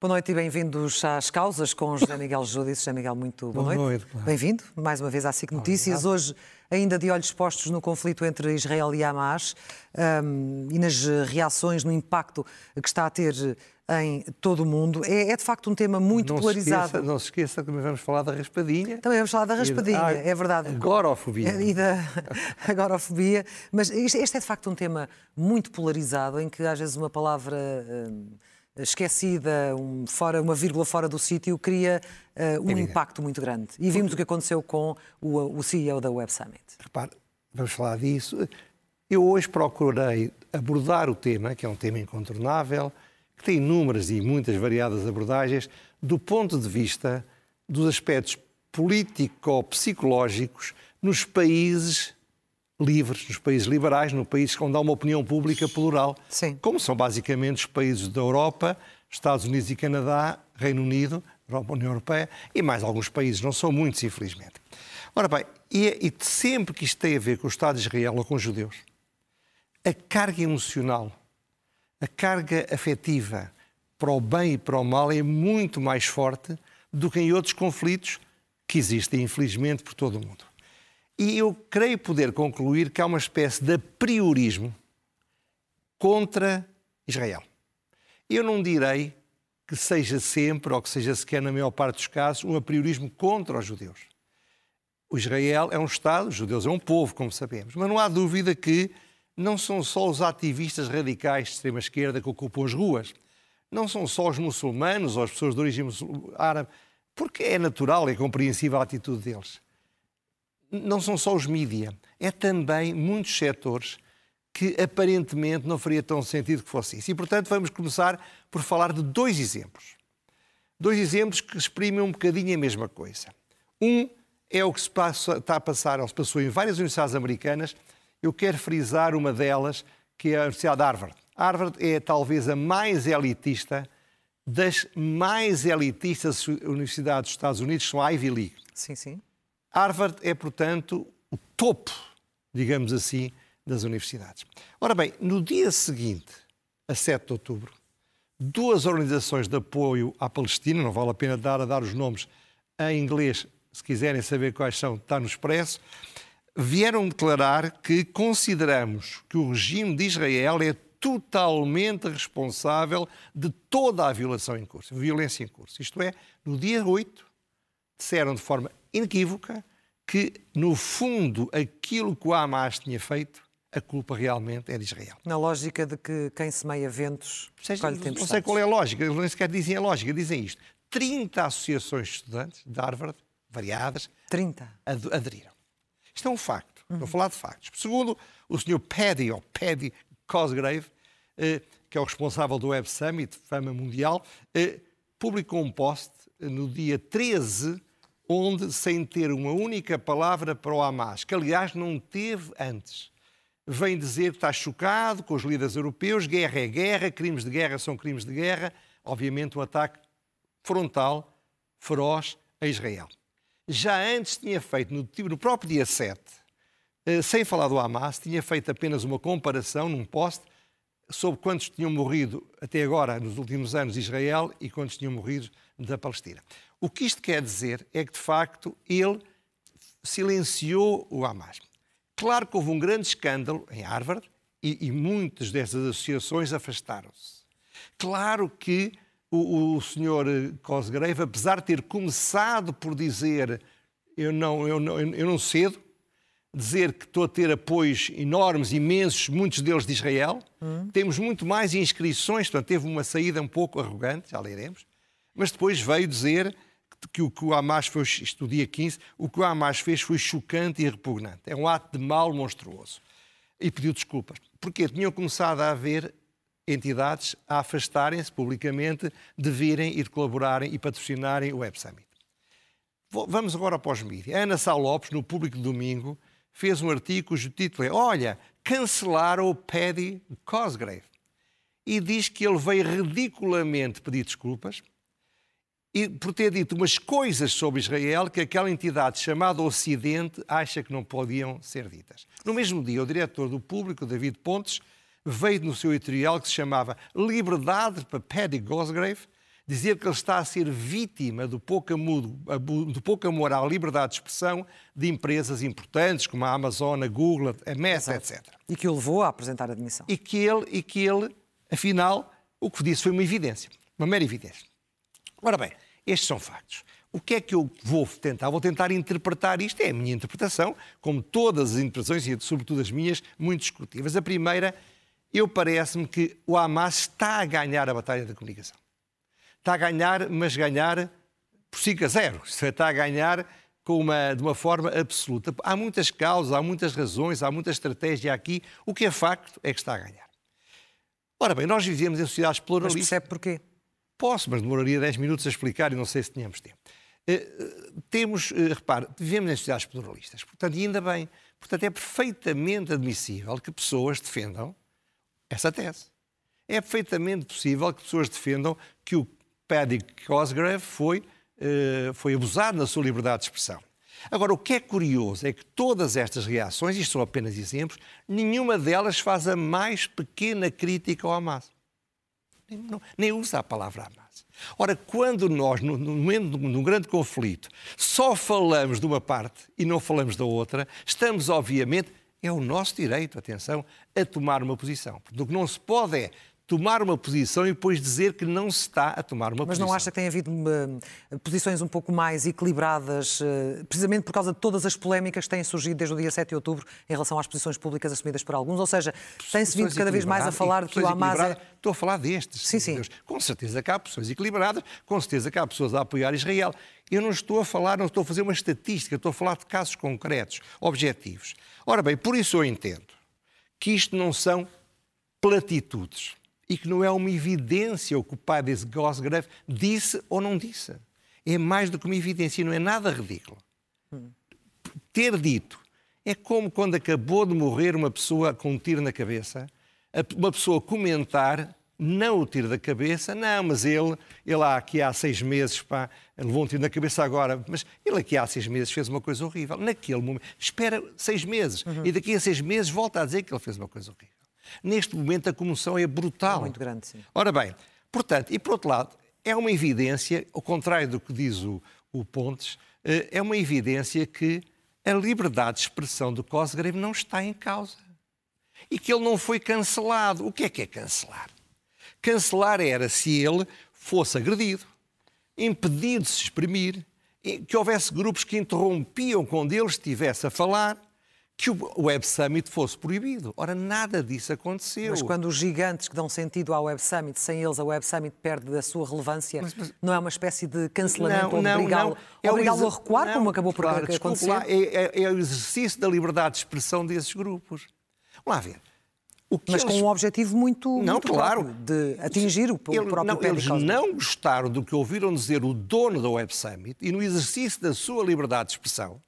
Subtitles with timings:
[0.00, 2.82] Boa noite e bem-vindos às causas com José Miguel Júdice.
[2.82, 3.78] José Miguel, muito boa, Boa noite.
[3.80, 4.26] noite, claro.
[4.26, 6.04] Bem-vindo mais uma vez à SIC Notícias.
[6.04, 6.36] Hoje,
[6.70, 9.56] ainda de olhos postos no conflito entre Israel e Hamas
[10.22, 12.46] hum, e nas reações, no impacto
[12.80, 13.34] que está a ter
[14.00, 15.02] em todo o mundo.
[15.04, 16.82] É, é, de facto um tema muito não polarizado.
[16.82, 18.98] Se esqueça, não se esqueça que também vamos falar da raspadinha.
[18.98, 20.68] Também vamos falar da raspadinha, Ah, é verdade.
[20.68, 21.60] Agorafobia.
[21.60, 21.96] E da
[22.68, 23.44] agorafobia.
[23.72, 27.56] Mas este, é de facto um tema muito polarizado, em que às vezes uma palavra
[28.08, 28.28] hum,
[28.82, 32.00] esquecida, um, fora, uma vírgula fora do sítio, cria
[32.36, 32.90] uh, um Evidente.
[32.90, 33.70] impacto muito grande.
[33.78, 36.62] E vimos o que aconteceu com o, o CEO da Web Summit.
[36.80, 37.10] Repare,
[37.52, 38.48] vamos falar disso.
[39.10, 42.92] Eu hoje procurei abordar o tema, que é um tema incontornável,
[43.36, 45.70] que tem inúmeras e muitas variadas abordagens,
[46.02, 47.24] do ponto de vista
[47.68, 48.36] dos aspectos
[48.72, 52.17] político-psicológicos nos países
[52.80, 56.56] livres, nos países liberais, no país onde há uma opinião pública plural, Sim.
[56.60, 58.76] como são basicamente os países da Europa,
[59.10, 63.72] Estados Unidos e Canadá, Reino Unido, Europa, União Europeia e mais alguns países, não são
[63.72, 64.54] muitos, infelizmente.
[65.14, 68.14] Ora bem, e, e sempre que isto tem a ver com o Estado de Israel
[68.16, 68.76] ou com os judeus,
[69.84, 71.10] a carga emocional,
[72.00, 73.50] a carga afetiva
[73.98, 76.56] para o bem e para o mal é muito mais forte
[76.92, 78.20] do que em outros conflitos
[78.66, 80.44] que existem, infelizmente, por todo o mundo.
[81.18, 84.72] E eu creio poder concluir que há uma espécie de apriorismo
[85.98, 86.64] contra
[87.08, 87.42] Israel.
[88.30, 89.12] Eu não direi
[89.66, 93.58] que seja sempre, ou que seja sequer na maior parte dos casos, um apriorismo contra
[93.58, 93.98] os judeus.
[95.10, 98.06] O Israel é um Estado, os judeus é um povo, como sabemos, mas não há
[98.06, 98.90] dúvida que
[99.36, 103.12] não são só os ativistas radicais de extrema-esquerda que ocupam as ruas,
[103.70, 105.86] não são só os muçulmanos ou as pessoas de origem
[106.36, 106.68] árabe,
[107.14, 109.60] porque é natural, é compreensível a atitude deles
[110.70, 113.98] não são só os mídia, é também muitos setores
[114.52, 117.10] que aparentemente não faria tão sentido que fosse isso.
[117.10, 118.20] E, portanto, vamos começar
[118.50, 119.96] por falar de dois exemplos.
[120.80, 123.28] Dois exemplos que exprimem um bocadinho a mesma coisa.
[123.80, 124.08] Um
[124.50, 127.76] é o que se passa, está a passar, ou se passou em várias universidades americanas.
[128.22, 129.84] Eu quero frisar uma delas,
[130.16, 131.14] que é a Universidade de Harvard.
[131.36, 133.88] Harvard é talvez a mais elitista
[134.44, 138.56] das mais elitistas universidades dos Estados Unidos, são a Ivy League.
[138.72, 139.20] Sim, sim.
[139.70, 141.92] Harvard é, portanto, o topo,
[142.54, 143.30] digamos assim,
[143.66, 144.44] das universidades.
[144.80, 146.32] Ora bem, no dia seguinte,
[146.88, 147.72] a 7 de outubro,
[148.40, 152.26] duas organizações de apoio à Palestina, não vale a pena dar a dar os nomes
[152.80, 155.80] em inglês, se quiserem saber quais são, está no Expresso,
[156.56, 164.12] vieram declarar que consideramos que o regime de Israel é totalmente responsável de toda a
[164.12, 165.80] violação em curso, violência em curso.
[165.80, 166.12] Isto é,
[166.44, 167.24] no dia 8,
[167.98, 169.64] disseram de forma inequívoca
[170.06, 175.16] que, no fundo, aquilo que o Hamas tinha feito, a culpa realmente é de Israel.
[175.26, 178.44] Na lógica de que quem semeia ventos Seja, colhe não sei tempestades.
[178.44, 180.62] qual é a lógica, eles nem sequer dizem a lógica, dizem isto.
[180.88, 183.18] 30 associações de estudantes de Harvard,
[183.50, 184.66] variadas, 30.
[184.86, 185.52] ad- aderiram.
[186.14, 186.82] Isto é um facto.
[186.90, 187.70] Estou a falar de factos.
[187.78, 188.16] Segundo
[188.48, 188.78] o Sr.
[188.78, 189.92] Paddy, ou Paddy
[190.26, 190.86] Cosgrave,
[191.36, 191.60] eh,
[191.90, 194.80] que é o responsável do Web Summit, fama mundial, eh,
[195.18, 196.10] publicou um post
[196.40, 197.78] eh, no dia 13,
[198.28, 203.10] onde, sem ter uma única palavra para o Hamas, que aliás não teve antes,
[203.66, 207.78] vem dizer que está chocado com os líderes europeus, guerra é guerra, crimes de guerra
[207.78, 208.72] são crimes de guerra,
[209.02, 209.98] obviamente um ataque
[210.62, 211.38] frontal,
[211.78, 213.08] feroz a Israel.
[213.66, 216.20] Já antes tinha feito, no, no próprio dia 7,
[217.06, 220.44] eh, sem falar do Hamas, tinha feito apenas uma comparação num post
[221.10, 225.50] sobre quantos tinham morrido até agora, nos últimos anos, de Israel e quantos tinham morrido
[225.78, 226.42] da Palestina.
[226.80, 229.20] O que isto quer dizer é que, de facto, ele
[230.02, 231.60] silenciou o Hamas.
[232.16, 234.28] Claro que houve um grande escândalo em Harvard
[234.62, 237.42] e, e muitas dessas associações afastaram-se.
[237.96, 238.92] Claro que
[239.30, 240.54] o, o Sr.
[240.62, 243.60] Cosgrave, apesar de ter começado por dizer
[244.16, 245.80] eu não, eu não, eu não cedo,
[246.52, 250.40] dizer que estou a ter apoios enormes, imensos, muitos deles de Israel.
[250.92, 254.86] Temos muito mais inscrições, portanto, teve uma saída um pouco arrogante, já leremos.
[255.32, 256.56] Mas depois veio dizer
[257.06, 260.18] que o que o Hamas fez, isto dia 15, o que o Hamas fez foi
[260.18, 261.42] chocante e repugnante.
[261.46, 263.00] É um ato de mal monstruoso.
[263.60, 264.38] E pediu desculpas.
[264.60, 266.14] Porque tinham começado a haver
[266.66, 272.06] entidades a afastarem-se publicamente de virem ir colaborarem e patrocinarem o Web Summit.
[273.10, 274.36] Vamos agora para os mídias.
[274.36, 276.18] Ana Sá Lopes, no Público de Domingo,
[276.52, 281.04] fez um artigo cujo título é Olha, cancelaram o Paddy Cosgrave.
[281.86, 284.82] E diz que ele veio ridiculamente pedir desculpas
[286.04, 290.92] e por ter dito umas coisas sobre Israel que aquela entidade chamada Ocidente acha que
[290.92, 292.26] não podiam ser ditas.
[292.44, 294.80] No mesmo dia, o diretor do Público, David Pontes,
[295.24, 299.20] veio no seu editorial que se chamava Liberdade para Paddy Cosgrave
[299.66, 304.66] dizer que ele está a ser vítima do pouco, amor, à liberdade de expressão
[304.96, 308.32] de empresas importantes como a Amazon, a Google, a Meta, Exato.
[308.32, 308.54] etc.
[308.66, 310.06] E que o levou a apresentar a admissão.
[310.08, 311.36] E que ele, e que ele,
[311.70, 313.68] afinal, o que disse foi uma evidência,
[313.98, 314.66] uma mera evidência.
[315.42, 315.70] Ora bem,
[316.10, 316.84] estes são factos.
[317.12, 318.50] O que é que eu vou tentar?
[318.50, 322.90] Vou tentar interpretar isto, é a minha interpretação, como todas as interpretações, e sobretudo as
[322.90, 324.14] minhas, muito discutíveis.
[324.14, 324.74] A primeira,
[325.32, 328.76] eu parece-me que o Hamas está a ganhar a batalha da comunicação
[329.68, 331.10] está a ganhar, mas ganhar
[331.70, 332.42] por 5 a 0.
[332.44, 333.46] Está a ganhar
[333.84, 335.54] com uma, de uma forma absoluta.
[335.62, 338.62] Há muitas causas, há muitas razões, há muita estratégia aqui.
[338.86, 340.28] O que é facto é que está a ganhar.
[341.40, 343.00] Ora bem, nós vivemos em sociedades pluralistas.
[343.00, 343.60] Mas percebe porquê?
[344.18, 346.76] Posso, mas demoraria 10 minutos a explicar e não sei se tínhamos tempo.
[347.30, 351.28] Uh, temos, uh, repare, vivemos em sociedades pluralistas, portanto, ainda bem.
[351.60, 354.74] Portanto, é perfeitamente admissível que pessoas defendam
[355.48, 356.06] essa tese.
[356.66, 359.26] É perfeitamente possível que pessoas defendam que o
[359.68, 363.80] Paddy Cosgrave foi, uh, foi abusado na sua liberdade de expressão.
[364.30, 368.76] Agora, o que é curioso é que todas estas reações, isto são apenas exemplos, nenhuma
[368.76, 371.70] delas faz a mais pequena crítica ao Hamas.
[372.68, 374.46] Nem, não, nem usa a palavra Hamas.
[374.78, 379.84] Ora, quando nós, no, momento de um grande conflito, só falamos de uma parte e
[379.84, 385.20] não falamos da outra, estamos, obviamente, é o nosso direito, atenção, a tomar uma posição.
[385.20, 386.30] Porque o que não se pode é
[386.68, 389.86] tomar uma posição e depois dizer que não se está a tomar uma Mas posição.
[389.86, 394.32] Mas não acha que tem havido uh, posições um pouco mais equilibradas, uh, precisamente por
[394.32, 397.12] causa de todas as polémicas que têm surgido desde o dia 7 de outubro em
[397.14, 398.78] relação às posições públicas assumidas por alguns?
[398.78, 399.14] Ou seja,
[399.50, 401.56] tem-se vindo cada vez mais a falar de que o Hamas é...
[401.74, 402.66] Estou a falar destes.
[402.66, 402.94] Sim, sim.
[402.96, 403.08] Deus.
[403.24, 406.74] Com certeza que há pessoas equilibradas, com certeza que há pessoas a apoiar Israel.
[407.10, 409.64] Eu não estou a falar, não estou a fazer uma estatística, estou a falar de
[409.64, 411.54] casos concretos, objetivos.
[411.86, 413.06] Ora bem, por isso eu entendo
[413.80, 414.68] que isto não são
[415.40, 416.37] platitudes
[416.68, 420.58] e que não é uma evidência o que o pai desse Gosgrave disse ou não
[420.58, 420.96] disse.
[421.46, 423.56] É mais do que uma evidência e não é nada ridículo.
[424.12, 424.30] Hum.
[425.12, 425.80] Ter dito
[426.24, 429.66] é como quando acabou de morrer uma pessoa com um tiro na cabeça,
[430.36, 434.14] uma pessoa comentar não o tiro da cabeça, não, mas ele,
[434.46, 438.36] ele aqui há seis meses, pá, levou um tiro na cabeça agora, mas ele aqui
[438.36, 439.76] há seis meses fez uma coisa horrível.
[439.76, 442.06] Naquele momento, espera seis meses uhum.
[442.06, 444.37] e daqui a seis meses volta a dizer que ele fez uma coisa horrível.
[444.82, 446.58] Neste momento a comoção é brutal.
[446.58, 447.24] É muito grande, sim.
[447.34, 447.74] Ora bem,
[448.10, 451.82] portanto, e por outro lado, é uma evidência, ao contrário do que diz o,
[452.12, 454.62] o Pontes, eh, é uma evidência que
[455.04, 457.96] a liberdade de expressão do Cosgrave não está em causa.
[458.90, 460.46] E que ele não foi cancelado.
[460.46, 461.50] O que é que é cancelar?
[462.20, 464.84] Cancelar era se ele fosse agredido,
[465.56, 467.04] impedido de se exprimir,
[467.66, 471.00] que houvesse grupos que interrompiam quando ele estivesse a falar,
[471.58, 473.52] que o Web Summit fosse proibido.
[473.56, 475.10] Ora, nada disso aconteceu.
[475.10, 478.36] Mas quando os gigantes que dão sentido ao Web Summit, sem eles a Web Summit
[478.40, 479.92] perde da sua relevância, mas, mas...
[480.00, 483.72] não é uma espécie de cancelamento ou obrigá-lo é obrigá a recuar, não, como acabou
[483.72, 484.48] por claro, acontecer?
[484.48, 487.88] Lá, é, é, é, o exercício da liberdade de expressão desses grupos.
[488.46, 488.80] Vamos lá ver.
[489.68, 489.84] mas eles...
[489.84, 491.64] com um objetivo muito, não, muito claro.
[491.64, 496.22] de atingir o, o próprio não, Eles não gostaram do que ouviram dizer o dono
[496.22, 499.20] da Web Summit e no exercício da sua liberdade de expressão,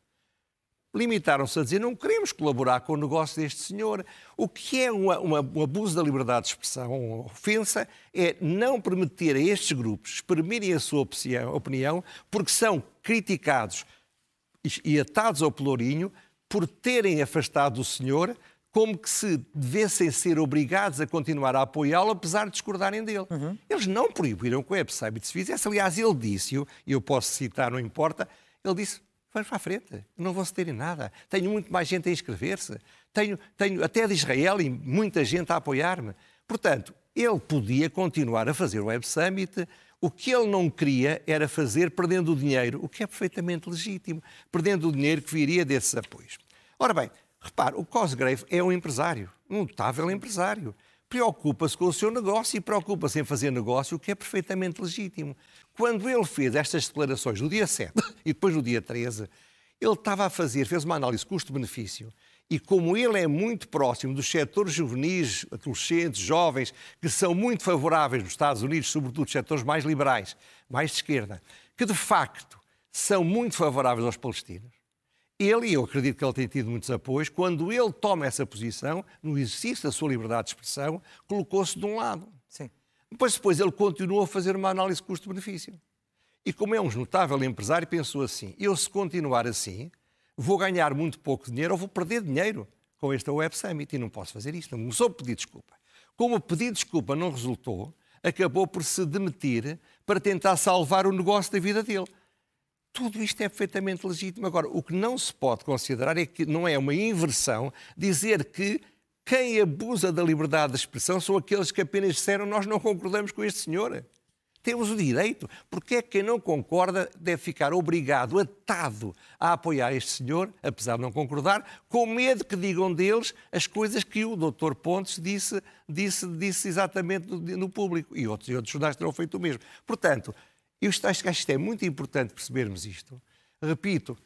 [0.94, 4.04] limitaram-se a dizer não queremos colaborar com o negócio deste senhor.
[4.36, 8.80] O que é uma, uma, um abuso da liberdade de expressão, uma ofensa, é não
[8.80, 11.06] permitir a estes grupos exprimirem a sua
[11.52, 13.84] opinião, porque são criticados
[14.84, 16.12] e atados ao pelourinho
[16.48, 18.36] por terem afastado o senhor,
[18.72, 23.26] como que se devessem ser obrigados a continuar a apoiá-lo, apesar de discordarem dele.
[23.30, 23.58] Uhum.
[23.68, 25.66] Eles não proibiram que o Web Summit se fizesse.
[25.66, 26.56] Aliás, ele disse,
[26.86, 28.28] e eu posso citar, não importa,
[28.64, 29.00] ele disse
[29.32, 31.12] Vamos para a frente, não vão ceder em nada.
[31.28, 32.76] Tenho muito mais gente a inscrever-se.
[33.12, 36.14] Tenho, tenho até de Israel e muita gente a apoiar-me.
[36.48, 39.68] Portanto, ele podia continuar a fazer o Web Summit.
[40.00, 44.22] O que ele não queria era fazer perdendo o dinheiro, o que é perfeitamente legítimo,
[44.50, 46.38] perdendo o dinheiro que viria desses apoios.
[46.78, 47.10] Ora bem,
[47.40, 50.74] repare, o Cosgrave é um empresário, um notável empresário.
[51.10, 55.36] Preocupa-se com o seu negócio e preocupa-se em fazer negócio, o que é perfeitamente legítimo.
[55.76, 57.92] Quando ele fez estas declarações no dia 7
[58.24, 59.28] e depois no dia 13,
[59.80, 62.12] ele estava a fazer, fez uma análise custo-benefício.
[62.48, 68.22] E como ele é muito próximo dos setores juvenis, adolescentes, jovens, que são muito favoráveis
[68.22, 70.36] nos Estados Unidos, sobretudo os setores mais liberais,
[70.68, 71.42] mais de esquerda,
[71.76, 72.56] que de facto
[72.92, 74.79] são muito favoráveis aos palestinos.
[75.42, 79.02] Ele, e eu acredito que ele tem tido muitos apoios, quando ele toma essa posição,
[79.22, 82.28] no exercício da sua liberdade de expressão, colocou-se de um lado.
[82.46, 82.68] Sim.
[83.10, 85.80] Depois, depois ele continuou a fazer uma análise custo-benefício.
[86.44, 89.90] E como é um notável empresário, pensou assim: eu, se continuar assim,
[90.36, 92.68] vou ganhar muito pouco dinheiro ou vou perder dinheiro
[92.98, 94.72] com este Web Summit e não posso fazer isto.
[94.72, 95.74] Não começou a pedir desculpa.
[96.16, 101.12] Como o pedido de desculpa não resultou, acabou por se demitir para tentar salvar o
[101.12, 102.04] negócio da vida dele.
[102.92, 104.46] Tudo isto é perfeitamente legítimo.
[104.46, 108.80] Agora, o que não se pode considerar é que não é uma inversão dizer que
[109.24, 113.44] quem abusa da liberdade de expressão são aqueles que apenas disseram nós não concordamos com
[113.44, 114.04] este senhor.
[114.62, 115.48] Temos o direito.
[115.70, 120.96] Porque é que quem não concorda deve ficar obrigado, atado a apoiar este senhor, apesar
[120.96, 124.74] de não concordar, com medo que digam deles as coisas que o Dr.
[124.74, 128.16] Pontes disse, disse, disse exatamente no, no público.
[128.16, 129.60] E outros, e outros jornais terão feito o mesmo.
[129.86, 130.34] Portanto,
[130.80, 133.20] eu acho que é muito importante percebermos isto.
[133.62, 134.16] Repito,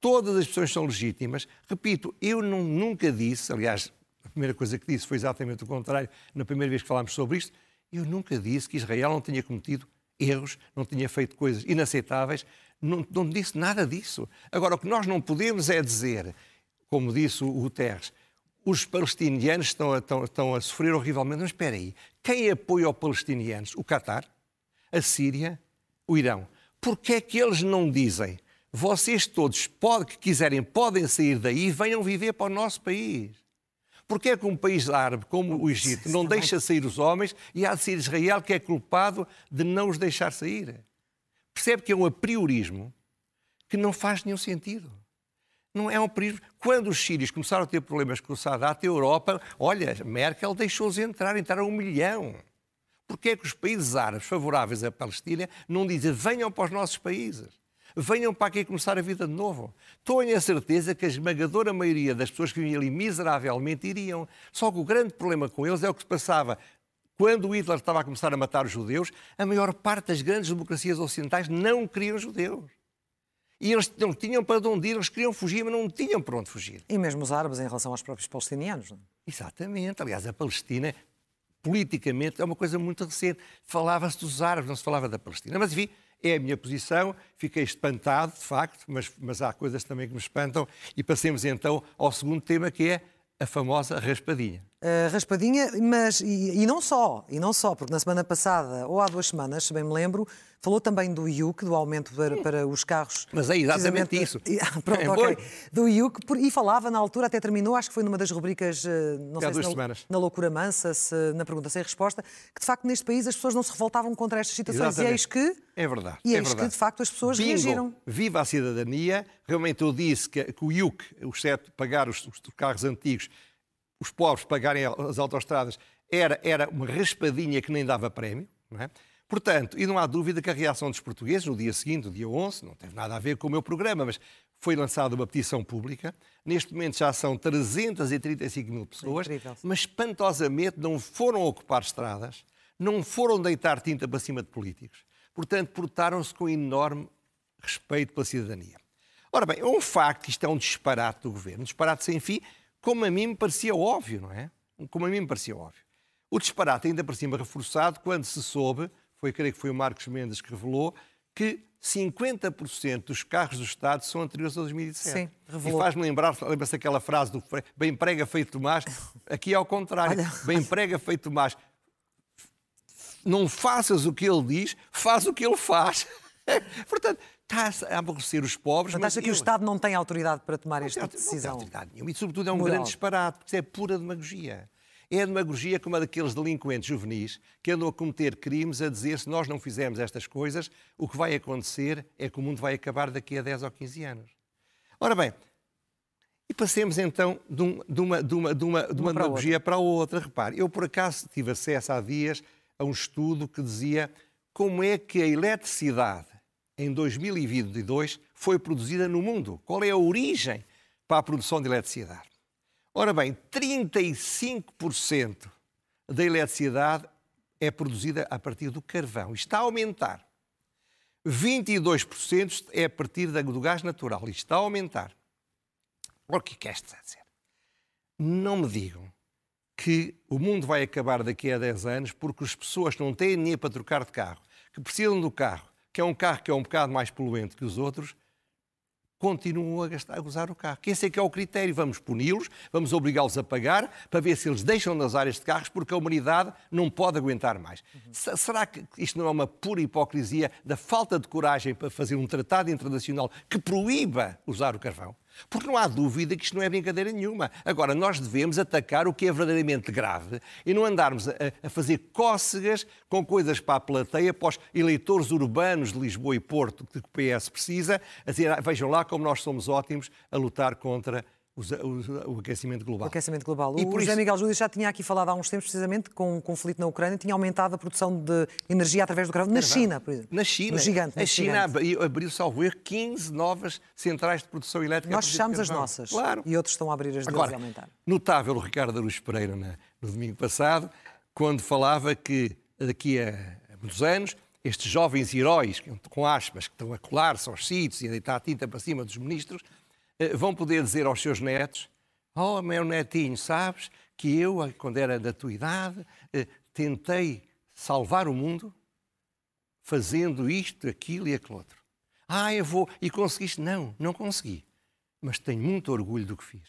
[0.00, 1.46] todas as pessoas são legítimas.
[1.68, 3.92] Repito, eu não, nunca disse, aliás,
[4.24, 7.38] a primeira coisa que disse foi exatamente o contrário, na primeira vez que falámos sobre
[7.38, 7.52] isto,
[7.92, 9.86] eu nunca disse que Israel não tinha cometido
[10.18, 12.44] erros, não tinha feito coisas inaceitáveis,
[12.80, 14.28] não, não disse nada disso.
[14.50, 16.34] Agora, o que nós não podemos é dizer,
[16.88, 18.12] como disse o Guterres,
[18.64, 21.40] os palestinianos estão a, estão, estão a sofrer horrivelmente.
[21.40, 23.74] Mas espera aí, quem apoia os palestinianos?
[23.76, 24.24] O Qatar?
[24.92, 25.58] A Síria?
[26.08, 26.48] O Irão?
[26.80, 28.40] Porquê é que eles não dizem
[28.72, 33.36] vocês todos pode, que quiserem podem sair daí e venham viver para o nosso país?
[34.06, 37.66] Porque é que um país árabe como o Egito não deixa sair os homens e
[37.66, 40.80] há de ser Israel que é culpado de não os deixar sair?
[41.52, 42.92] Percebe que é um apriorismo
[43.68, 44.90] que não faz nenhum sentido.
[45.74, 46.44] Não é um apriorismo.
[46.58, 50.96] Quando os sírios começaram a ter problemas com o Sadat, a Europa, olha, Merkel deixou-os
[50.96, 52.34] entrar, entraram um milhão.
[53.08, 56.98] Porquê é que os países árabes favoráveis à Palestina não dizem venham para os nossos
[56.98, 57.58] países?
[58.00, 59.74] venham para aqui começar a vida de novo.
[60.04, 64.28] Tenho a certeza que a esmagadora maioria das pessoas que vinham ali miseravelmente iriam.
[64.52, 66.56] Só que o grande problema com eles é o que se passava
[67.18, 71.00] quando Hitler estava a começar a matar os judeus, a maior parte das grandes democracias
[71.00, 72.70] ocidentais não queriam judeus.
[73.60, 76.48] E eles não tinham para onde ir, eles queriam fugir, mas não tinham para onde
[76.48, 76.84] fugir.
[76.88, 78.92] E mesmo os árabes em relação aos próprios palestinianos.
[78.92, 78.98] Não?
[78.98, 79.00] É?
[79.26, 80.00] Exatamente.
[80.00, 80.94] Aliás, a Palestina,
[81.68, 83.38] politicamente, é uma coisa muito recente.
[83.62, 85.58] Falava-se dos árabes, não se falava da Palestina.
[85.58, 85.90] Mas, enfim,
[86.22, 90.18] é a minha posição, fiquei espantado, de facto, mas, mas há coisas também que me
[90.18, 90.66] espantam.
[90.96, 93.02] E passemos então ao segundo tema, que é
[93.38, 94.67] a famosa raspadinha.
[94.80, 99.00] Uh, raspadinha, mas e, e, não só, e não só, porque na semana passada, ou
[99.00, 100.24] há duas semanas, se bem me lembro,
[100.60, 103.26] falou também do IUC, do aumento para, para os carros.
[103.32, 104.40] Mas é exatamente isso.
[104.84, 105.38] Pronto, é ok.
[105.72, 109.18] Do IUC, e falava na altura, até terminou, acho que foi numa das rubricas, eh,
[109.18, 112.86] não sei se na, na loucura mansa, se, na pergunta sem resposta, que de facto
[112.86, 114.98] neste país as pessoas não se revoltavam contra estas situações.
[114.98, 115.10] Exatamente.
[115.10, 115.56] E eis que.
[115.76, 116.18] É verdade.
[116.24, 116.68] E é eis verdade.
[116.68, 117.94] que, de facto, as pessoas Bingo, reagiram.
[118.06, 119.26] Viva a cidadania.
[119.46, 123.28] Realmente eu disse que, que o IUC, o certo pagar os, os carros antigos
[124.00, 125.78] os pobres pagarem as autoestradas
[126.10, 128.48] era, era uma raspadinha que nem dava prémio.
[128.70, 128.90] Não é?
[129.28, 132.26] Portanto, e não há dúvida que a reação dos portugueses, no dia seguinte, no dia
[132.26, 134.18] 11, não teve nada a ver com o meu programa, mas
[134.58, 136.14] foi lançada uma petição pública.
[136.44, 142.42] Neste momento já são 335 mil pessoas, é mas espantosamente não foram ocupar estradas,
[142.78, 145.04] não foram deitar tinta para cima de políticos.
[145.34, 147.06] Portanto, portaram-se com enorme
[147.60, 148.76] respeito pela cidadania.
[149.30, 152.18] Ora bem, é um facto que isto é um disparate do governo, um disparate sem
[152.18, 152.40] fim,
[152.88, 154.50] como a mim me parecia óbvio, não é?
[154.90, 155.82] Como a mim me parecia óbvio.
[156.30, 160.06] O disparate ainda por cima reforçado quando se soube, foi creio que foi o Marcos
[160.06, 160.94] Mendes que revelou,
[161.34, 165.18] que 50% dos carros do Estado são anteriores a 2017.
[165.18, 165.78] Sim, revelou.
[165.78, 167.44] E faz-me lembrar, lembra-se aquela frase do
[167.76, 168.86] bem prega feito Tomás,
[169.28, 170.32] aqui é ao contrário, Olha.
[170.46, 171.58] bem prega feito Tomás.
[173.22, 176.06] Não faças o que ele diz, faz o que ele faz.
[176.88, 178.94] Portanto, está a aborrecer os pobres.
[178.94, 181.52] Mas acha que o Estado não tem autoridade para tomar esta decisão?
[181.52, 182.10] Não tem autoridade nenhuma.
[182.10, 182.74] E, sobretudo, é um Moral.
[182.74, 184.70] grande disparate, porque isso é pura demagogia.
[185.10, 189.18] É a demagogia como a daqueles delinquentes juvenis que andam a cometer crimes a dizer
[189.18, 192.74] se nós não fizermos estas coisas, o que vai acontecer é que o mundo vai
[192.74, 194.30] acabar daqui a 10 ou 15 anos.
[195.00, 195.32] Ora bem,
[196.46, 199.64] e passemos então de, um, de uma, de uma, de uma, de uma, demagogia para,
[199.64, 200.18] para a outra.
[200.18, 202.42] Repare, eu por acaso tive acesso há dias
[202.78, 204.12] a um estudo que dizia
[204.52, 206.37] como é que a eletricidade
[206.78, 209.60] em 2022 foi produzida no mundo?
[209.66, 210.64] Qual é a origem
[211.06, 212.28] para a produção de eletricidade?
[212.94, 215.50] Ora bem, 35%
[216.08, 217.06] da eletricidade
[217.60, 219.34] é produzida a partir do carvão.
[219.34, 220.26] Está a aumentar.
[221.26, 224.28] 22% é a partir do gás natural.
[224.28, 225.12] Isto está a aumentar.
[226.28, 227.22] O que quer dizer?
[228.18, 229.12] Não me digam
[229.76, 233.58] que o mundo vai acabar daqui a 10 anos porque as pessoas não têm dinheiro
[233.58, 234.42] para trocar de carro,
[234.72, 235.67] que precisam do carro,
[235.98, 238.14] que é um carro que é um bocado mais poluente que os outros,
[239.18, 240.78] continuam a, gastar, a usar o carro.
[240.80, 241.74] Que esse é que é o critério.
[241.74, 245.68] Vamos puni-los, vamos obrigá-los a pagar para ver se eles deixam de usar estes carros
[245.68, 247.82] porque a humanidade não pode aguentar mais.
[247.92, 248.36] Uhum.
[248.36, 252.28] Será que isto não é uma pura hipocrisia da falta de coragem para fazer um
[252.28, 255.16] tratado internacional que proíba usar o carvão?
[255.48, 257.50] Porque não há dúvida que isto não é brincadeira nenhuma.
[257.64, 261.98] Agora, nós devemos atacar o que é verdadeiramente grave e não andarmos a, a fazer
[262.12, 266.98] cócegas com coisas para a plateia, para os eleitores urbanos de Lisboa e Porto que
[266.98, 271.24] o PS precisa, a dizer, ah, vejam lá como nós somos ótimos a lutar contra
[271.58, 273.06] o, o, aquecimento global.
[273.06, 273.74] O aquecimento global.
[273.78, 274.16] E o José isso...
[274.16, 277.18] Miguel Júlio já tinha aqui falado há uns tempos, precisamente, com o conflito na Ucrânia,
[277.18, 280.28] tinha aumentado a produção de energia através do carvão na China, por exemplo.
[280.30, 280.72] Na China.
[280.72, 281.20] No gigante.
[281.20, 285.14] A China abriu, abriu salvo erro, 15 novas centrais de produção elétrica.
[285.14, 286.10] Nós fechamos as nossas.
[286.10, 286.42] Claro.
[286.46, 287.88] E outros estão a abrir as deles Agora, e aumentar.
[288.06, 290.88] Notável o Ricardo Aruz Pereira na, no domingo passado,
[291.34, 293.34] quando falava que daqui a,
[293.80, 298.10] muitos anos estes jovens heróis, com aspas, que estão a colar-se aos sítios e a
[298.10, 299.62] deitar a tinta para cima dos ministros,
[300.34, 301.88] vão poder dizer aos seus netos
[302.40, 307.42] Oh, meu netinho, sabes que eu, quando era da tua idade, eh, tentei
[307.74, 308.72] salvar o mundo
[309.82, 311.82] fazendo isto, aquilo e aquilo outro.
[312.28, 312.88] Ah, eu vou.
[313.02, 313.60] E conseguiste?
[313.60, 314.64] Não, não consegui.
[315.20, 316.62] Mas tenho muito orgulho do que fiz.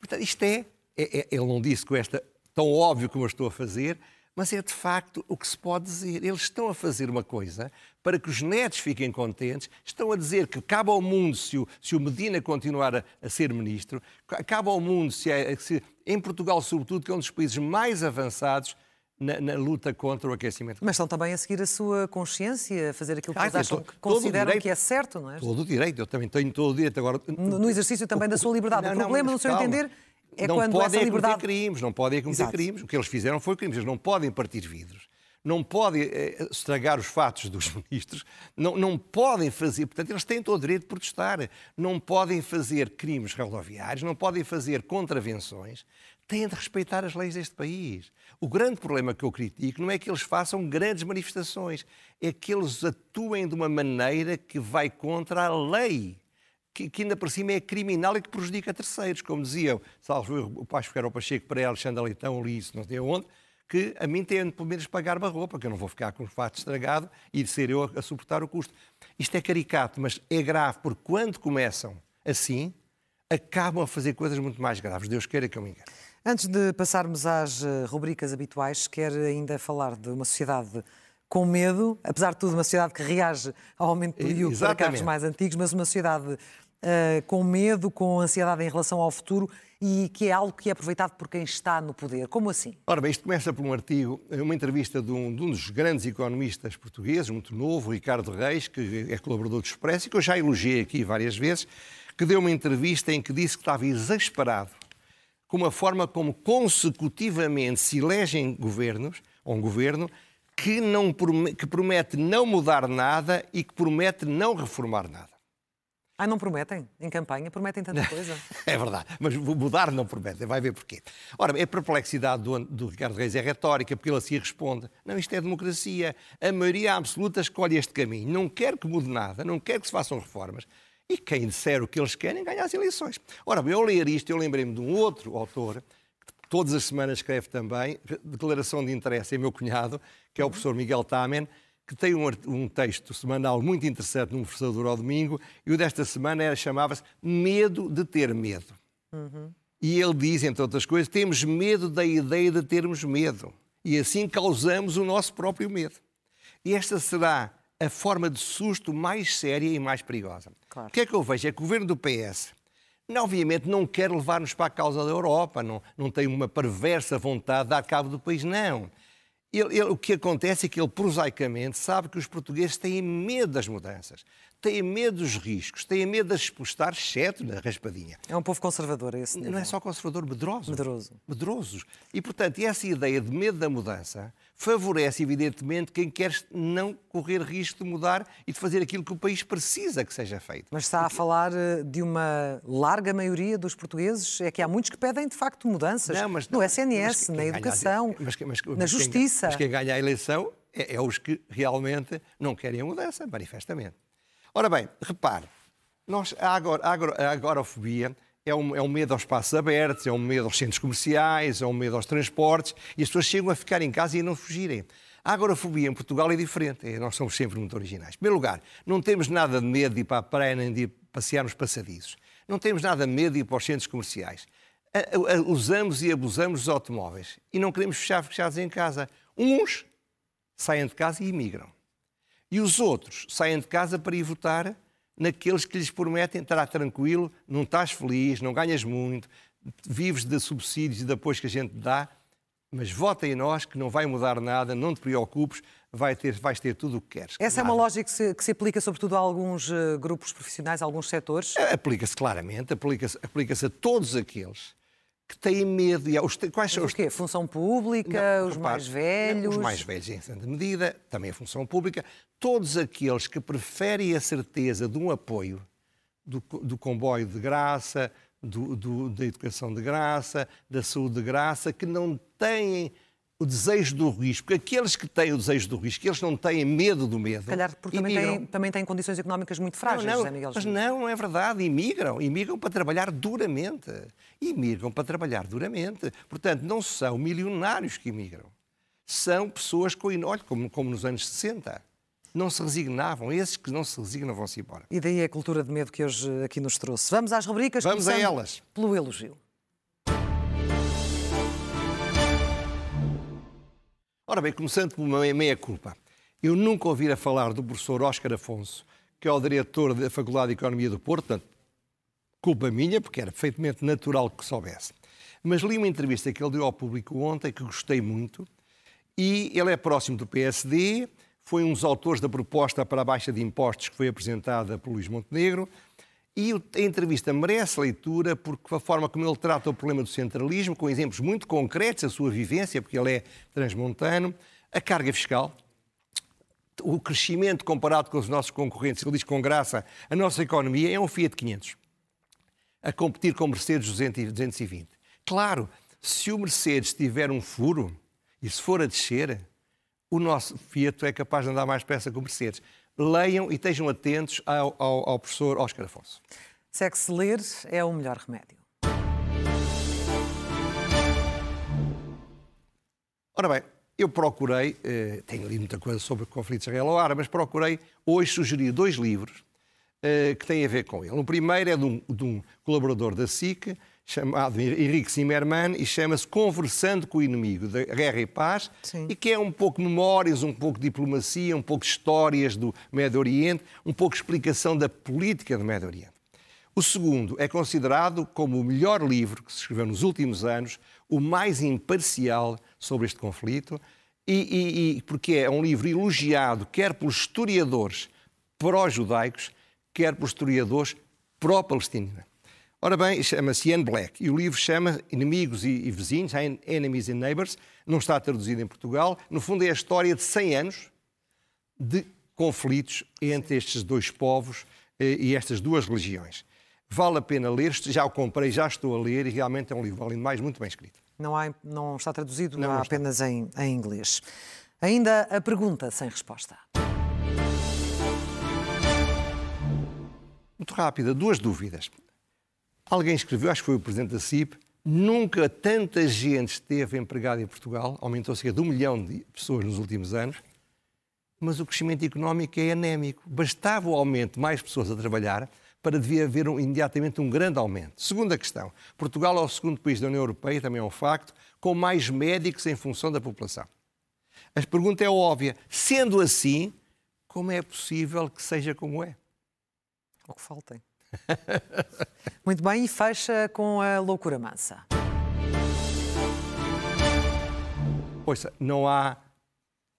[0.00, 2.20] Portanto, isto é, é, é ele não disse com esta
[2.52, 3.96] tão óbvio como eu estou a fazer,
[4.34, 6.24] mas é de facto o que se pode dizer.
[6.24, 7.70] Eles estão a fazer uma coisa
[8.02, 11.66] para que os netos fiquem contentes, estão a dizer que cabe ao mundo, se o,
[11.80, 14.00] se o Medina continuar a, a, ser ministro,
[14.46, 18.02] cabe ao mundo, se, é, se, em Portugal, sobretudo, que é um dos países mais
[18.02, 18.74] avançados
[19.20, 20.78] na, na, luta contra o aquecimento.
[20.80, 23.92] Mas estão também a seguir a sua consciência, a fazer aquilo que ah, acham, todo,
[23.92, 25.38] que consideram direito, que é certo, não é?
[25.38, 26.98] Todo o direito, eu também tenho todo o direito.
[26.98, 28.86] Agora, no, no exercício também o, da sua liberdade.
[28.86, 29.66] Não, o problema, não, no seu calma.
[29.66, 29.90] entender,
[30.44, 31.34] é não quando podem essa liberdade...
[31.34, 32.56] cometer crimes, não podem cometer Exato.
[32.56, 32.82] crimes.
[32.82, 33.76] O que eles fizeram foi crimes.
[33.76, 35.08] Eles não podem partir vidros
[35.42, 38.24] não podem eh, estragar os fatos dos ministros,
[38.56, 42.90] não, não podem fazer, portanto, eles têm todo o direito de protestar, não podem fazer
[42.90, 45.84] crimes rodoviários, não podem fazer contravenções,
[46.26, 48.12] têm de respeitar as leis deste país.
[48.38, 51.86] O grande problema que eu critico não é que eles façam grandes manifestações,
[52.20, 56.19] é que eles atuem de uma maneira que vai contra a lei.
[56.72, 59.22] Que, que, ainda por cima é criminal e que prejudica terceiros.
[59.22, 63.26] Como dizia salvo o Pacho Ferreira Pacheco para Alexandre Leitão, li isso não sei onde,
[63.68, 66.24] que a mim tem pelo menos pagar uma roupa, que eu não vou ficar com
[66.24, 68.72] o fato estragado e ser eu a, a suportar o custo.
[69.18, 72.74] Isto é caricato, mas é grave, porque quando começam assim,
[73.30, 75.08] acabam a fazer coisas muito mais graves.
[75.08, 75.86] Deus queira que eu me engane.
[76.24, 80.84] Antes de passarmos às eh, rubricas habituais, quero ainda falar de uma sociedade
[81.30, 85.00] com medo, apesar de tudo, uma sociedade que reage ao aumento do IUC para carros
[85.00, 86.36] mais antigos, mas uma sociedade
[86.84, 89.48] uh, com medo, com ansiedade em relação ao futuro
[89.80, 92.28] e que é algo que é aproveitado por quem está no poder.
[92.28, 92.74] Como assim?
[92.86, 96.04] Ora bem, isto começa por um artigo, uma entrevista de um, de um dos grandes
[96.04, 100.38] economistas portugueses, muito novo, Ricardo Reis, que é colaborador do Expresso e que eu já
[100.38, 101.66] elogiei aqui várias vezes,
[102.16, 104.72] que deu uma entrevista em que disse que estava exasperado
[105.50, 110.08] com a forma como consecutivamente se elegem governos, ou um governo,
[110.56, 115.29] que, não, que promete não mudar nada e que promete não reformar nada.
[116.22, 116.86] Ah, não prometem?
[117.00, 117.50] Em campanha?
[117.50, 118.36] Prometem tanta coisa?
[118.66, 121.00] é verdade, mas mudar não prometem, vai ver porquê.
[121.38, 124.90] Ora, a perplexidade do, do, Ricardo Reis é retórica, porque ele assim responde.
[125.02, 126.14] Não, isto é democracia.
[126.38, 128.30] A maioria absoluta escolhe este caminho.
[128.30, 130.66] Não quer que mude nada, não quer que se façam reformas.
[131.08, 133.18] E quem disser o que eles querem ganha as eleições.
[133.46, 135.82] Ora, eu ler isto, eu lembrei-me de um outro autor,
[136.42, 139.98] que todas as semanas escreve também, declaração de interesse, é meu cunhado,
[140.34, 141.48] que é o professor Miguel Tamen,
[141.86, 146.04] que tem um, um, texto semanal muito interessante no Professor ao Domingo, e o desta
[146.04, 148.74] semana chamava-se Medo de ter medo.
[149.12, 149.52] Uhum.
[149.82, 153.52] E ele diz, entre outras coisas, temos medo da ideia de termos medo.
[153.84, 155.96] E assim causamos o nosso próprio medo.
[156.64, 160.52] E esta será a forma de susto mais séria e mais perigosa.
[160.68, 160.88] Claro.
[160.88, 161.48] O que é que eu vejo?
[161.48, 162.52] É que o governo do PS,
[163.08, 167.18] não, obviamente, não quer levar-nos para a causa da Europa, não, não tem uma perversa
[167.18, 168.90] vontade de dar cabo do país, não.
[169.52, 173.52] Ele, ele, o que acontece é que ele, prosaicamente, sabe que os portugueses têm medo
[173.52, 174.24] das mudanças,
[174.60, 178.18] têm medo dos riscos, têm medo de expostar, exceto na raspadinha.
[178.28, 179.52] É um povo conservador, esse nível.
[179.52, 180.70] Não é só conservador, medroso.
[180.70, 181.12] Medroso.
[181.26, 181.84] Medrosos.
[182.12, 187.82] E, portanto, essa ideia de medo da mudança favorece, evidentemente, quem quer não correr risco
[187.82, 190.66] de mudar e de fazer aquilo que o país precisa que seja feito.
[190.70, 191.14] Mas está Porque...
[191.14, 194.40] a falar eh, de uma larga maioria dos portugueses?
[194.40, 198.14] É que há muitos que pedem, de facto, mudanças não, mas, no SNS, na educação,
[198.20, 199.46] mas, mas, na justiça.
[199.46, 203.96] Mas quem ganha a eleição é, é os que realmente não querem a mudança, manifestamente.
[204.54, 205.46] Ora bem, repare,
[206.06, 210.18] nós, a, agora, a agorafobia é um, é um medo aos espaços abertos, é um
[210.18, 213.80] medo aos centros comerciais, é um medo aos transportes e as pessoas chegam a ficar
[213.80, 214.84] em casa e a não fugirem.
[215.22, 216.88] A agorafobia em Portugal é diferente.
[216.88, 218.14] É, nós somos sempre muito originais.
[218.14, 220.82] Em primeiro lugar, não temos nada de medo de ir para a praia nem de
[220.82, 221.44] ir passear.
[222.48, 224.46] Não temos nada de medo de ir para os centros comerciais.
[225.46, 227.38] usamos e abusamos dos automóveis.
[227.52, 229.08] E não queremos fechar fechados em casa.
[229.36, 229.84] Uns
[230.56, 231.70] saem de casa e imigram.
[232.50, 234.76] E os outros saem de casa para ir votar
[235.16, 239.28] naqueles que lhes prometem estar tranquilo, não estás feliz, não ganhas muito,
[239.86, 242.08] vives de subsídios e de apoios que a gente dá,
[242.72, 246.58] mas vota em nós que não vai mudar nada, não te preocupes, vai ter, vais
[246.58, 247.36] ter tudo o que queres.
[247.38, 247.68] Essa nada.
[247.68, 250.84] é uma lógica que se, que se, aplica sobretudo a alguns uh, grupos profissionais, a
[250.84, 251.56] alguns setores?
[251.56, 254.74] É, aplica-se claramente, aplica-se aplica a todos aqueles
[255.30, 256.10] que têm medo.
[256.10, 257.08] E os, quais são os quê?
[257.08, 259.56] Função pública, não, os repare, mais velhos?
[259.56, 262.04] Os mais velhos, em certa medida, também a função pública.
[262.40, 265.64] Todos aqueles que preferem a certeza de um apoio
[266.26, 268.10] do, do comboio de graça,
[268.42, 272.92] do, do, da educação de graça, da saúde de graça, que não têm
[273.40, 276.62] o desejo do risco, porque aqueles que têm o desejo do risco, eles não têm
[276.62, 277.46] medo do medo.
[277.46, 280.64] Calhar porque também têm, também têm condições económicas muito frágeis, não, não, José Miguel Mas
[280.66, 281.64] não, não é verdade.
[281.64, 282.20] Imigram.
[282.20, 283.90] Imigram para trabalhar duramente.
[284.42, 286.12] Imigram para trabalhar duramente.
[286.28, 288.44] Portanto, não são milionários que imigram.
[289.06, 290.08] São pessoas com...
[290.08, 291.80] Olha, como, como nos anos 60
[292.34, 293.32] não se resignavam.
[293.32, 294.84] Esses que não se resignam vão-se embora.
[294.90, 297.10] E daí a cultura de medo que hoje aqui nos trouxe.
[297.10, 297.82] Vamos às rubricas.
[297.84, 298.62] Vamos a elas.
[298.74, 299.34] Pelo elogio.
[304.32, 305.96] Ora bem, começando por uma meia-culpa.
[306.40, 308.86] Eu nunca ouvi a falar do professor Óscar Afonso,
[309.18, 311.44] que é o diretor da Faculdade de Economia do Porto, portanto,
[312.40, 314.92] culpa minha, porque era perfeitamente natural que soubesse.
[315.42, 318.46] Mas li uma entrevista que ele deu ao público ontem, que gostei muito,
[319.18, 321.08] e ele é próximo do PSD,
[321.42, 324.92] foi um dos autores da proposta para a baixa de impostos que foi apresentada por
[324.92, 325.68] Luís Montenegro,
[326.36, 330.76] e a entrevista merece leitura porque a forma como ele trata o problema do centralismo,
[330.76, 334.34] com exemplos muito concretos, a sua vivência, porque ele é transmontano,
[334.72, 335.56] a carga fiscal,
[336.82, 340.98] o crescimento comparado com os nossos concorrentes, ele diz com graça, a nossa economia é
[340.98, 341.76] um Fiat 500,
[342.82, 344.88] a competir com o Mercedes 220.
[345.26, 345.68] Claro,
[346.00, 347.94] se o Mercedes tiver um furo,
[348.42, 349.40] e se for a descer,
[350.10, 352.62] o nosso Fiat é capaz de andar mais depressa que o Mercedes.
[353.00, 356.20] Leiam e estejam atentos ao, ao, ao professor Oscar Afonso.
[356.70, 358.58] Se é que se ler é o melhor remédio.
[363.34, 363.62] Ora bem,
[363.96, 368.70] eu procurei, eh, tenho lido muita coisa sobre o conflito israelo-árabe, mas procurei hoje sugerir
[368.70, 369.42] dois livros
[370.02, 371.18] eh, que têm a ver com ele.
[371.18, 376.26] O primeiro é de um, de um colaborador da SIC, chamado Henrique Zimmermann e chama-se
[376.26, 379.06] Conversando com o Inimigo, da Guerra e Paz, Sim.
[379.08, 383.62] e que é um pouco memórias, um pouco diplomacia, um pouco histórias do Médio Oriente,
[383.86, 386.20] um pouco explicação da política do Médio Oriente.
[386.74, 391.20] O segundo é considerado como o melhor livro que se escreveu nos últimos anos, o
[391.20, 393.80] mais imparcial sobre este conflito,
[394.26, 398.08] e, e, e porque é um livro elogiado quer pelos historiadores
[398.56, 399.50] pró-judaicos,
[399.92, 400.96] quer pelos historiadores
[401.40, 402.29] pró-palestininos.
[402.82, 406.32] Ora bem, chama-se Ian Black e o livro chama Inimigos e, e Vizinhos,
[406.66, 409.18] Enemies and Neighbors, não está traduzido em Portugal.
[409.28, 410.90] No fundo, é a história de 100 anos
[411.78, 414.64] de conflitos entre estes dois povos
[414.98, 416.42] eh, e estas duas religiões.
[416.88, 419.82] Vale a pena ler, já o comprei, já estou a ler e realmente é um
[419.82, 420.98] livro, além de mais, muito bem escrito.
[421.18, 424.22] Não, há, não está traduzido, não, não apenas em, em inglês.
[424.80, 426.56] Ainda a pergunta sem resposta.
[430.58, 431.90] Muito rápida, duas dúvidas.
[432.90, 437.46] Alguém escreveu, acho que foi o presidente da CIP, nunca tanta gente esteve empregada em
[437.46, 440.38] Portugal, aumentou cerca de um milhão de pessoas nos últimos anos,
[441.38, 443.22] mas o crescimento económico é anémico.
[443.24, 445.48] Bastava o aumento de mais pessoas a trabalhar
[445.80, 448.02] para devia haver um, imediatamente um grande aumento.
[448.02, 451.72] Segunda questão, Portugal é o segundo país da União Europeia, também é um facto, com
[451.76, 453.68] mais médicos em função da população.
[454.52, 455.56] A pergunta é óbvia.
[455.68, 456.72] Sendo assim,
[457.28, 459.16] como é possível que seja como é?
[460.26, 460.82] O que faltem.
[462.44, 464.84] Muito bem, e fecha com a loucura mansa.
[468.24, 469.16] Ouça, não há.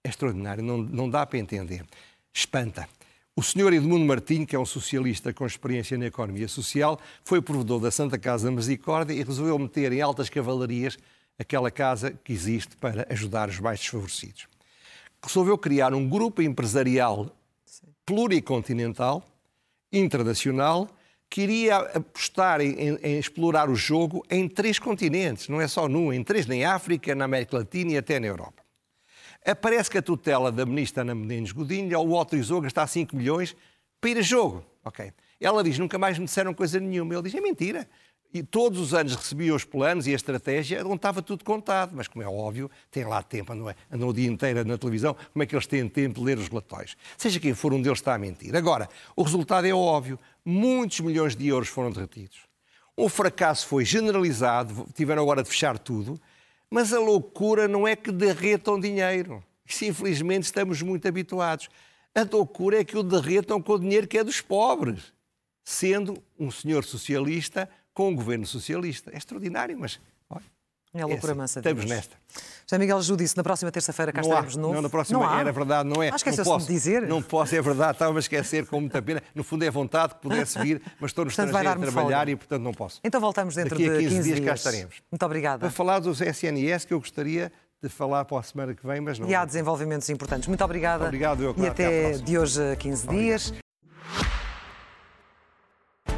[0.04, 1.84] É extraordinário, não, não dá para entender.
[2.32, 2.88] Espanta.
[3.34, 7.80] O senhor Edmundo Martinho, que é um socialista com experiência na economia social, foi provedor
[7.80, 10.98] da Santa Casa da Misericórdia e resolveu meter em altas cavalarias
[11.38, 14.46] aquela casa que existe para ajudar os mais desfavorecidos.
[15.24, 17.34] Resolveu criar um grupo empresarial
[18.04, 19.24] pluricontinental,
[19.92, 20.88] internacional,
[21.32, 26.22] queria apostar em, em, explorar o jogo em três continentes, não é só num, em
[26.22, 28.62] três, na África, na América Latina e até na Europa.
[29.42, 33.56] Aparece que a tutela da ministra Ana Mendes Godinho o autorizou a gastar 5 milhões
[33.98, 34.62] para ir a jogo.
[34.84, 35.10] Ok.
[35.40, 37.14] Ela diz, nunca mais me disseram coisa nenhuma.
[37.14, 37.88] Ele diz, é mentira.
[38.32, 41.92] E todos os anos recebia os planos e a estratégia onde estava tudo contado.
[41.94, 43.74] Mas, como é óbvio, tem lá tempo, não é?
[43.90, 46.48] Andam o dia inteiro na televisão, como é que eles têm tempo de ler os
[46.48, 46.96] relatórios?
[47.18, 48.56] Seja quem for, um deles está a mentir.
[48.56, 50.18] Agora, o resultado é óbvio.
[50.44, 52.38] Muitos milhões de euros foram derretidos.
[52.96, 56.20] O fracasso foi generalizado, tiveram agora de fechar tudo,
[56.70, 59.42] mas a loucura não é que derretam dinheiro.
[59.66, 61.68] Isso, infelizmente, estamos muito habituados.
[62.14, 65.12] A loucura é que o derretam com o dinheiro que é dos pobres,
[65.64, 69.10] sendo um senhor socialista com um governo socialista.
[69.12, 70.00] É extraordinário, mas
[70.30, 70.42] olha,
[70.94, 71.60] é a loucura é assim, mansa.
[71.60, 72.16] Estamos nesta.
[72.66, 74.74] José Miguel Ju disse, na próxima terça-feira cá não estaremos de novo.
[74.74, 76.08] Não, na próxima não era verdade, não é?
[76.10, 77.02] Acho que não posso de dizer.
[77.02, 79.22] Não posso, é verdade, estava a esquecer com muita pena.
[79.34, 82.30] No fundo é vontade que pudesse vir, mas estou no portanto, estrangeiro a trabalhar folga.
[82.30, 83.00] e, portanto, não posso.
[83.04, 84.36] Então voltamos dentro Daqui a 15 de 15 dias.
[84.36, 84.48] dias.
[84.48, 84.94] cá estaremos.
[85.10, 85.58] Muito obrigada.
[85.60, 87.52] Para falar dos SNS, que eu gostaria
[87.82, 89.28] de falar para a semana que vem, mas não.
[89.28, 90.46] E há desenvolvimentos importantes.
[90.46, 91.04] Muito obrigada.
[91.04, 93.22] Obrigado, eu, E até de hoje a 15 Obrigado.
[93.24, 93.52] dias.